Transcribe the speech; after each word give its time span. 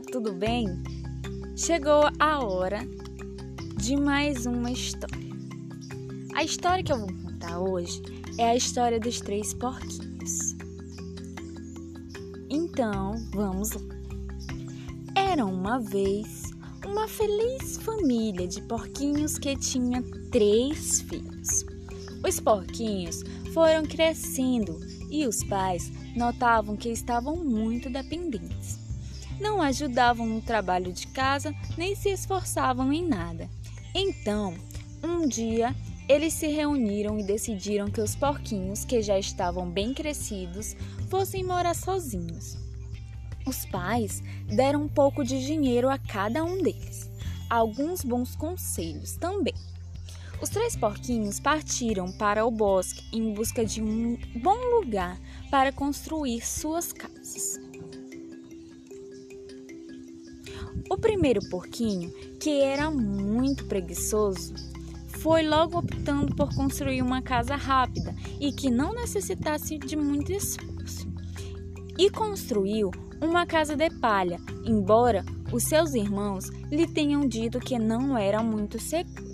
Tudo 0.00 0.32
bem? 0.32 0.82
Chegou 1.56 2.08
a 2.18 2.44
hora 2.44 2.80
de 3.76 3.96
mais 3.96 4.44
uma 4.44 4.72
história. 4.72 5.16
A 6.34 6.42
história 6.42 6.82
que 6.82 6.90
eu 6.90 6.98
vou 6.98 7.06
contar 7.06 7.60
hoje 7.60 8.02
é 8.36 8.50
a 8.50 8.56
história 8.56 8.98
dos 8.98 9.20
três 9.20 9.54
porquinhos. 9.54 10.56
Então, 12.50 13.14
vamos 13.32 13.70
lá. 13.70 13.94
Era 15.14 15.46
uma 15.46 15.78
vez 15.78 16.42
uma 16.84 17.06
feliz 17.06 17.76
família 17.76 18.48
de 18.48 18.62
porquinhos 18.62 19.38
que 19.38 19.56
tinha 19.56 20.02
três 20.32 21.02
filhos. 21.02 21.64
Os 22.26 22.40
porquinhos 22.40 23.22
foram 23.52 23.84
crescendo 23.84 24.76
e 25.08 25.24
os 25.24 25.44
pais 25.44 25.92
notavam 26.16 26.76
que 26.76 26.88
estavam 26.88 27.36
muito 27.36 27.88
dependentes. 27.88 28.83
Não 29.40 29.60
ajudavam 29.60 30.26
no 30.26 30.40
trabalho 30.40 30.92
de 30.92 31.06
casa 31.08 31.54
nem 31.76 31.94
se 31.94 32.10
esforçavam 32.10 32.92
em 32.92 33.06
nada. 33.06 33.48
Então, 33.94 34.54
um 35.02 35.26
dia, 35.28 35.74
eles 36.08 36.34
se 36.34 36.46
reuniram 36.48 37.18
e 37.18 37.22
decidiram 37.22 37.90
que 37.90 38.00
os 38.00 38.14
porquinhos, 38.14 38.84
que 38.84 39.02
já 39.02 39.18
estavam 39.18 39.68
bem 39.68 39.94
crescidos, 39.94 40.76
fossem 41.08 41.44
morar 41.44 41.74
sozinhos. 41.74 42.56
Os 43.46 43.66
pais 43.66 44.22
deram 44.46 44.82
um 44.82 44.88
pouco 44.88 45.22
de 45.22 45.44
dinheiro 45.44 45.88
a 45.88 45.98
cada 45.98 46.42
um 46.42 46.62
deles, 46.62 47.10
alguns 47.50 48.02
bons 48.02 48.34
conselhos 48.34 49.16
também. 49.16 49.54
Os 50.40 50.48
três 50.48 50.76
porquinhos 50.76 51.40
partiram 51.40 52.12
para 52.12 52.44
o 52.44 52.50
bosque 52.50 53.02
em 53.12 53.32
busca 53.32 53.64
de 53.64 53.82
um 53.82 54.18
bom 54.42 54.58
lugar 54.78 55.18
para 55.50 55.72
construir 55.72 56.46
suas 56.46 56.92
casas. 56.92 57.60
O 60.90 60.96
primeiro 60.98 61.40
porquinho, 61.48 62.12
que 62.38 62.60
era 62.60 62.90
muito 62.90 63.64
preguiçoso, 63.64 64.54
foi 65.08 65.42
logo 65.42 65.78
optando 65.78 66.34
por 66.34 66.54
construir 66.54 67.00
uma 67.00 67.22
casa 67.22 67.56
rápida 67.56 68.14
e 68.38 68.52
que 68.52 68.70
não 68.70 68.92
necessitasse 68.92 69.78
de 69.78 69.96
muito 69.96 70.30
esforço. 70.32 71.08
E 71.98 72.10
construiu 72.10 72.90
uma 73.20 73.46
casa 73.46 73.74
de 73.74 73.88
palha, 73.88 74.38
embora 74.64 75.24
os 75.52 75.62
seus 75.64 75.94
irmãos 75.94 76.50
lhe 76.70 76.86
tenham 76.86 77.26
dito 77.26 77.58
que 77.58 77.78
não 77.78 78.18
era 78.18 78.42
muito 78.42 78.78
seguro. 78.80 79.33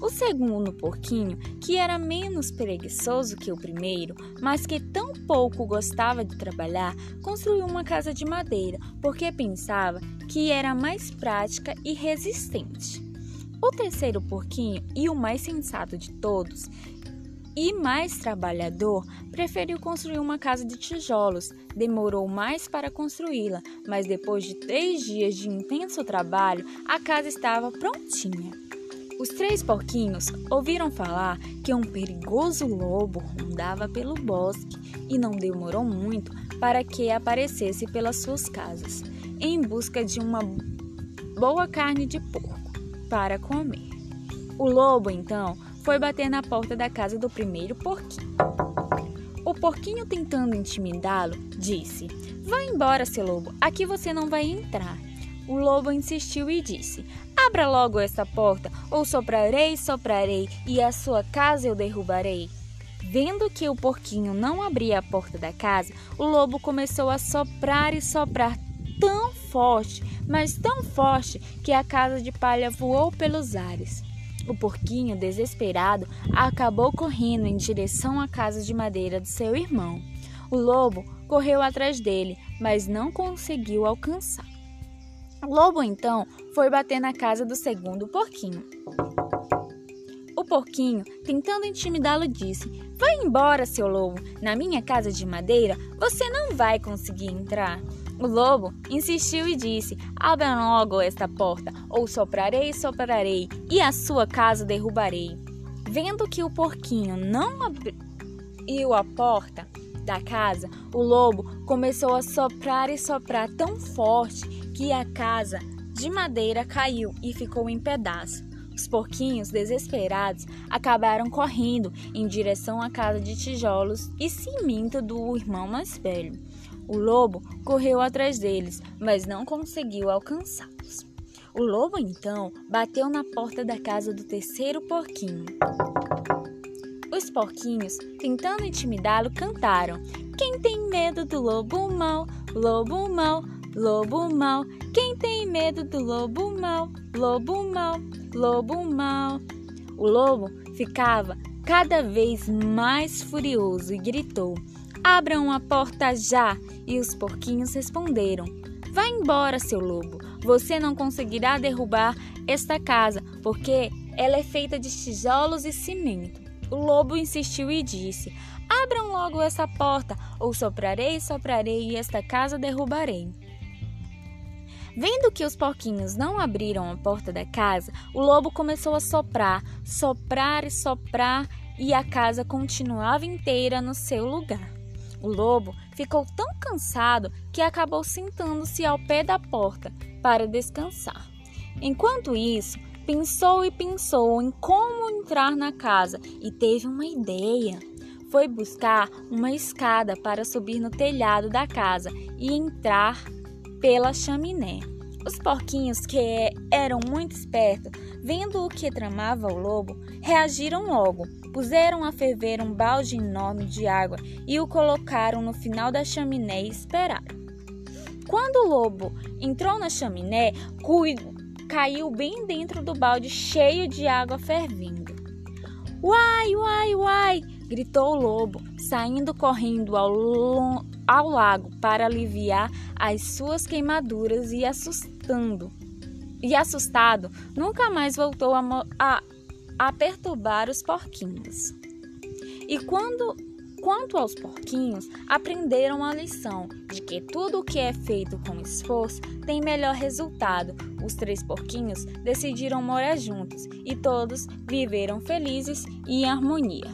O 0.00 0.08
segundo 0.08 0.72
porquinho, 0.72 1.36
que 1.60 1.76
era 1.76 1.98
menos 1.98 2.52
preguiçoso 2.52 3.36
que 3.36 3.50
o 3.50 3.56
primeiro, 3.56 4.14
mas 4.40 4.64
que 4.64 4.78
tão 4.78 5.12
pouco 5.26 5.66
gostava 5.66 6.24
de 6.24 6.36
trabalhar, 6.38 6.94
construiu 7.20 7.66
uma 7.66 7.82
casa 7.82 8.14
de 8.14 8.24
madeira 8.24 8.78
porque 9.02 9.32
pensava 9.32 10.00
que 10.28 10.52
era 10.52 10.72
mais 10.74 11.10
prática 11.10 11.74
e 11.84 11.94
resistente. 11.94 13.02
O 13.60 13.70
terceiro 13.72 14.22
porquinho, 14.22 14.86
e 14.94 15.08
o 15.08 15.16
mais 15.16 15.40
sensato 15.40 15.98
de 15.98 16.12
todos, 16.12 16.66
e 17.56 17.72
mais 17.72 18.18
trabalhador, 18.18 19.04
preferiu 19.32 19.80
construir 19.80 20.20
uma 20.20 20.38
casa 20.38 20.64
de 20.64 20.76
tijolos. 20.76 21.50
Demorou 21.74 22.28
mais 22.28 22.68
para 22.68 22.88
construí-la, 22.88 23.60
mas 23.84 24.06
depois 24.06 24.44
de 24.44 24.54
três 24.54 25.02
dias 25.02 25.34
de 25.34 25.48
intenso 25.48 26.04
trabalho, 26.04 26.64
a 26.86 27.00
casa 27.00 27.26
estava 27.26 27.72
prontinha. 27.72 28.77
Os 29.18 29.30
três 29.30 29.64
porquinhos 29.64 30.26
ouviram 30.48 30.92
falar 30.92 31.38
que 31.64 31.74
um 31.74 31.80
perigoso 31.80 32.66
lobo 32.68 33.18
rondava 33.18 33.88
pelo 33.88 34.14
bosque 34.14 34.76
e 35.08 35.18
não 35.18 35.32
demorou 35.32 35.84
muito 35.84 36.30
para 36.60 36.84
que 36.84 37.10
aparecesse 37.10 37.84
pelas 37.86 38.16
suas 38.22 38.48
casas, 38.48 39.02
em 39.40 39.60
busca 39.60 40.04
de 40.04 40.20
uma 40.20 40.38
boa 41.36 41.66
carne 41.66 42.06
de 42.06 42.20
porco 42.20 42.70
para 43.10 43.40
comer. 43.40 43.90
O 44.56 44.70
lobo 44.70 45.10
então 45.10 45.56
foi 45.82 45.98
bater 45.98 46.30
na 46.30 46.40
porta 46.40 46.76
da 46.76 46.88
casa 46.88 47.18
do 47.18 47.28
primeiro 47.28 47.74
porquinho. 47.74 48.36
O 49.44 49.52
porquinho, 49.52 50.06
tentando 50.06 50.54
intimidá-lo, 50.54 51.36
disse: 51.58 52.06
Vá 52.44 52.62
embora, 52.62 53.04
seu 53.04 53.26
lobo, 53.26 53.52
aqui 53.60 53.84
você 53.84 54.12
não 54.12 54.28
vai 54.28 54.44
entrar. 54.44 54.96
O 55.48 55.58
lobo 55.58 55.90
insistiu 55.90 56.50
e 56.50 56.60
disse: 56.60 57.04
Abra 57.48 57.66
logo 57.66 57.98
esta 57.98 58.26
porta, 58.26 58.70
ou 58.90 59.06
soprarei, 59.06 59.74
soprarei, 59.74 60.50
e 60.66 60.82
a 60.82 60.92
sua 60.92 61.24
casa 61.24 61.66
eu 61.66 61.74
derrubarei. 61.74 62.50
Vendo 63.02 63.48
que 63.48 63.66
o 63.70 63.74
porquinho 63.74 64.34
não 64.34 64.62
abria 64.62 64.98
a 64.98 65.02
porta 65.02 65.38
da 65.38 65.50
casa, 65.50 65.94
o 66.18 66.24
lobo 66.24 66.60
começou 66.60 67.08
a 67.08 67.16
soprar 67.16 67.94
e 67.94 68.02
soprar 68.02 68.54
tão 69.00 69.32
forte, 69.32 70.04
mas 70.28 70.58
tão 70.58 70.84
forte, 70.84 71.38
que 71.64 71.72
a 71.72 71.82
casa 71.82 72.20
de 72.20 72.30
palha 72.30 72.70
voou 72.70 73.10
pelos 73.10 73.56
ares. 73.56 74.02
O 74.46 74.54
porquinho, 74.54 75.16
desesperado, 75.16 76.06
acabou 76.34 76.92
correndo 76.92 77.46
em 77.46 77.56
direção 77.56 78.20
à 78.20 78.28
casa 78.28 78.62
de 78.62 78.74
madeira 78.74 79.18
do 79.18 79.26
seu 79.26 79.56
irmão. 79.56 80.02
O 80.50 80.56
lobo 80.58 81.02
correu 81.26 81.62
atrás 81.62 81.98
dele, 81.98 82.36
mas 82.60 82.86
não 82.86 83.10
conseguiu 83.10 83.86
alcançar. 83.86 84.44
O 85.40 85.54
lobo 85.54 85.82
então 85.82 86.26
foi 86.58 86.70
bater 86.70 86.98
na 86.98 87.12
casa 87.12 87.46
do 87.46 87.54
segundo 87.54 88.08
porquinho. 88.08 88.64
O 90.36 90.44
porquinho, 90.44 91.04
tentando 91.24 91.66
intimidá-lo, 91.66 92.26
disse: 92.26 92.68
Vai 92.96 93.14
embora, 93.22 93.64
seu 93.64 93.86
lobo. 93.86 94.20
Na 94.42 94.56
minha 94.56 94.82
casa 94.82 95.12
de 95.12 95.24
madeira 95.24 95.76
você 96.00 96.28
não 96.28 96.56
vai 96.56 96.80
conseguir 96.80 97.28
entrar. 97.28 97.80
O 98.18 98.26
lobo 98.26 98.74
insistiu 98.90 99.46
e 99.46 99.54
disse: 99.54 99.96
Abra 100.18 100.52
logo 100.56 101.00
esta 101.00 101.28
porta, 101.28 101.72
ou 101.88 102.08
soprarei, 102.08 102.72
soprarei, 102.72 103.48
e 103.70 103.80
a 103.80 103.92
sua 103.92 104.26
casa 104.26 104.64
derrubarei. 104.64 105.38
Vendo 105.88 106.28
que 106.28 106.42
o 106.42 106.50
porquinho 106.50 107.16
não 107.16 107.62
abriu 107.62 108.92
a 108.94 109.04
porta 109.04 109.64
da 110.04 110.20
casa, 110.20 110.68
o 110.92 111.00
lobo 111.00 111.64
começou 111.66 112.16
a 112.16 112.22
soprar 112.22 112.90
e 112.90 112.98
soprar 112.98 113.48
tão 113.48 113.76
forte 113.76 114.48
que 114.74 114.90
a 114.90 115.04
casa 115.04 115.60
de 115.98 116.08
madeira 116.08 116.64
caiu 116.64 117.12
e 117.20 117.34
ficou 117.34 117.68
em 117.68 117.76
pedaços. 117.76 118.44
Os 118.72 118.86
porquinhos, 118.86 119.50
desesperados, 119.50 120.46
acabaram 120.70 121.28
correndo 121.28 121.92
em 122.14 122.28
direção 122.28 122.80
à 122.80 122.88
casa 122.88 123.20
de 123.20 123.36
tijolos 123.36 124.08
e 124.20 124.30
cimento 124.30 125.02
do 125.02 125.36
irmão 125.36 125.66
mais 125.66 125.98
velho. 125.98 126.38
O 126.86 126.96
lobo 126.96 127.42
correu 127.64 128.00
atrás 128.00 128.38
deles, 128.38 128.80
mas 129.00 129.26
não 129.26 129.44
conseguiu 129.44 130.08
alcançá-los. 130.08 131.04
O 131.52 131.62
lobo 131.62 131.98
então 131.98 132.52
bateu 132.70 133.08
na 133.10 133.24
porta 133.24 133.64
da 133.64 133.80
casa 133.80 134.14
do 134.14 134.22
terceiro 134.22 134.80
porquinho. 134.82 135.46
Os 137.12 137.28
porquinhos, 137.28 137.96
tentando 138.20 138.64
intimidá-lo, 138.64 139.32
cantaram: 139.34 140.00
Quem 140.38 140.60
tem 140.60 140.88
medo 140.88 141.24
do 141.24 141.40
lobo 141.40 141.92
mau? 141.92 142.24
Lobo 142.54 143.08
mau, 143.08 143.42
Lobo 143.78 144.28
mal, 144.28 144.64
quem 144.92 145.16
tem 145.16 145.46
medo 145.46 145.84
do 145.84 146.00
lobo 146.00 146.50
mal? 146.50 146.90
Lobo 147.16 147.70
mal, 147.72 148.00
lobo 148.34 148.84
mal. 148.84 149.40
O 149.96 150.04
lobo 150.04 150.48
ficava 150.74 151.38
cada 151.64 152.02
vez 152.02 152.48
mais 152.48 153.22
furioso 153.22 153.94
e 153.94 153.98
gritou: 153.98 154.56
Abram 155.04 155.52
a 155.52 155.60
porta 155.60 156.12
já! 156.16 156.56
E 156.88 156.98
os 156.98 157.14
porquinhos 157.14 157.72
responderam: 157.72 158.46
Vá 158.90 159.06
embora, 159.06 159.60
seu 159.60 159.78
lobo. 159.78 160.18
Você 160.42 160.80
não 160.80 160.96
conseguirá 160.96 161.56
derrubar 161.56 162.16
esta 162.48 162.80
casa, 162.80 163.22
porque 163.44 163.90
ela 164.16 164.38
é 164.38 164.42
feita 164.42 164.76
de 164.76 164.90
tijolos 164.90 165.64
e 165.64 165.72
cimento. 165.72 166.40
O 166.68 166.74
lobo 166.74 167.16
insistiu 167.16 167.70
e 167.70 167.84
disse: 167.84 168.34
Abram 168.68 169.12
logo 169.12 169.40
essa 169.40 169.68
porta, 169.68 170.16
ou 170.40 170.52
soprarei, 170.52 171.20
soprarei 171.20 171.90
e 171.90 171.96
esta 171.96 172.20
casa 172.20 172.58
derrubarei. 172.58 173.30
Vendo 175.00 175.30
que 175.30 175.44
os 175.44 175.54
porquinhos 175.54 176.16
não 176.16 176.40
abriram 176.40 176.90
a 176.90 176.96
porta 176.96 177.32
da 177.32 177.46
casa, 177.46 177.92
o 178.12 178.20
lobo 178.20 178.50
começou 178.50 178.96
a 178.96 179.00
soprar, 179.00 179.62
soprar 179.84 180.64
e 180.64 180.72
soprar, 180.72 181.48
e 181.78 181.94
a 181.94 182.02
casa 182.02 182.44
continuava 182.44 183.24
inteira 183.24 183.80
no 183.80 183.94
seu 183.94 184.26
lugar. 184.26 184.72
O 185.22 185.28
lobo 185.28 185.72
ficou 185.94 186.26
tão 186.34 186.48
cansado 186.58 187.30
que 187.52 187.62
acabou 187.62 188.02
sentando-se 188.02 188.84
ao 188.84 188.98
pé 188.98 189.22
da 189.22 189.38
porta 189.38 189.92
para 190.20 190.48
descansar. 190.48 191.30
Enquanto 191.80 192.34
isso, 192.34 192.76
pensou 193.06 193.64
e 193.64 193.70
pensou 193.70 194.42
em 194.42 194.50
como 194.50 195.10
entrar 195.10 195.54
na 195.54 195.70
casa 195.70 196.20
e 196.42 196.50
teve 196.50 196.88
uma 196.88 197.06
ideia. 197.06 197.78
Foi 198.32 198.48
buscar 198.48 199.08
uma 199.30 199.52
escada 199.52 200.16
para 200.16 200.44
subir 200.44 200.80
no 200.80 200.90
telhado 200.90 201.48
da 201.48 201.68
casa 201.68 202.10
e 202.36 202.52
entrar 202.52 203.16
pela 203.80 204.12
chaminé. 204.12 204.80
Os 205.26 205.38
porquinhos, 205.38 206.00
que 206.06 206.50
eram 206.70 207.00
muito 207.06 207.32
espertos, 207.32 207.92
vendo 208.22 208.64
o 208.64 208.68
que 208.68 208.90
tramava 208.90 209.46
o 209.46 209.58
lobo, 209.58 209.96
reagiram 210.22 210.86
logo. 210.86 211.24
Puseram 211.52 212.04
a 212.04 212.12
ferver 212.12 212.62
um 212.62 212.72
balde 212.72 213.16
enorme 213.16 213.64
de 213.64 213.86
água 213.86 214.16
e 214.46 214.60
o 214.60 214.66
colocaram 214.66 215.42
no 215.42 215.52
final 215.52 215.90
da 215.90 216.04
chaminé 216.04 216.62
e 216.62 216.68
esperaram. 216.68 217.38
quando 218.28 218.66
o 218.66 218.68
lobo 218.68 219.12
entrou 219.40 219.78
na 219.78 219.88
chaminé, 219.88 220.52
caiu 221.68 222.10
bem 222.10 222.46
dentro 222.46 222.82
do 222.82 222.94
balde 222.94 223.28
cheio 223.28 223.88
de 223.88 224.06
água 224.06 224.38
fervendo. 224.38 225.14
Uai, 226.02 226.54
uai, 226.54 226.94
uai! 226.94 227.40
gritou 227.66 228.12
o 228.12 228.20
lobo, 228.20 228.60
saindo 228.78 229.34
correndo 229.34 229.96
ao, 229.96 230.84
ao 231.06 231.28
lago 231.28 231.70
para 231.80 232.06
aliviar 232.06 232.70
as 232.96 233.22
suas 233.22 233.66
queimaduras 233.66 234.52
e 234.52 234.64
assustando. 234.64 235.70
E 236.40 236.54
assustado, 236.54 237.30
nunca 237.56 237.90
mais 237.90 238.14
voltou 238.16 238.54
a, 238.54 238.84
a, 238.98 239.22
a 239.78 239.92
perturbar 239.92 240.70
os 240.70 240.82
porquinhos. 240.82 241.74
E 242.68 242.78
quando 242.84 243.36
Quanto 243.80 244.18
aos 244.18 244.34
porquinhos, 244.34 245.08
aprenderam 245.28 246.02
a 246.02 246.14
lição 246.14 246.68
de 246.92 247.00
que 247.00 247.20
tudo 247.20 247.60
o 247.60 247.64
que 247.64 247.78
é 247.78 247.92
feito 247.92 248.38
com 248.46 248.60
esforço 248.60 249.20
tem 249.46 249.60
melhor 249.60 249.94
resultado. 249.94 250.74
Os 251.04 251.14
três 251.14 251.42
porquinhos 251.42 252.04
decidiram 252.24 252.82
morar 252.82 253.16
juntos 253.16 253.66
e 253.84 253.94
todos 253.94 254.46
viveram 254.68 255.20
felizes 255.20 255.84
e 256.06 256.22
em 256.22 256.24
harmonia. 256.24 256.86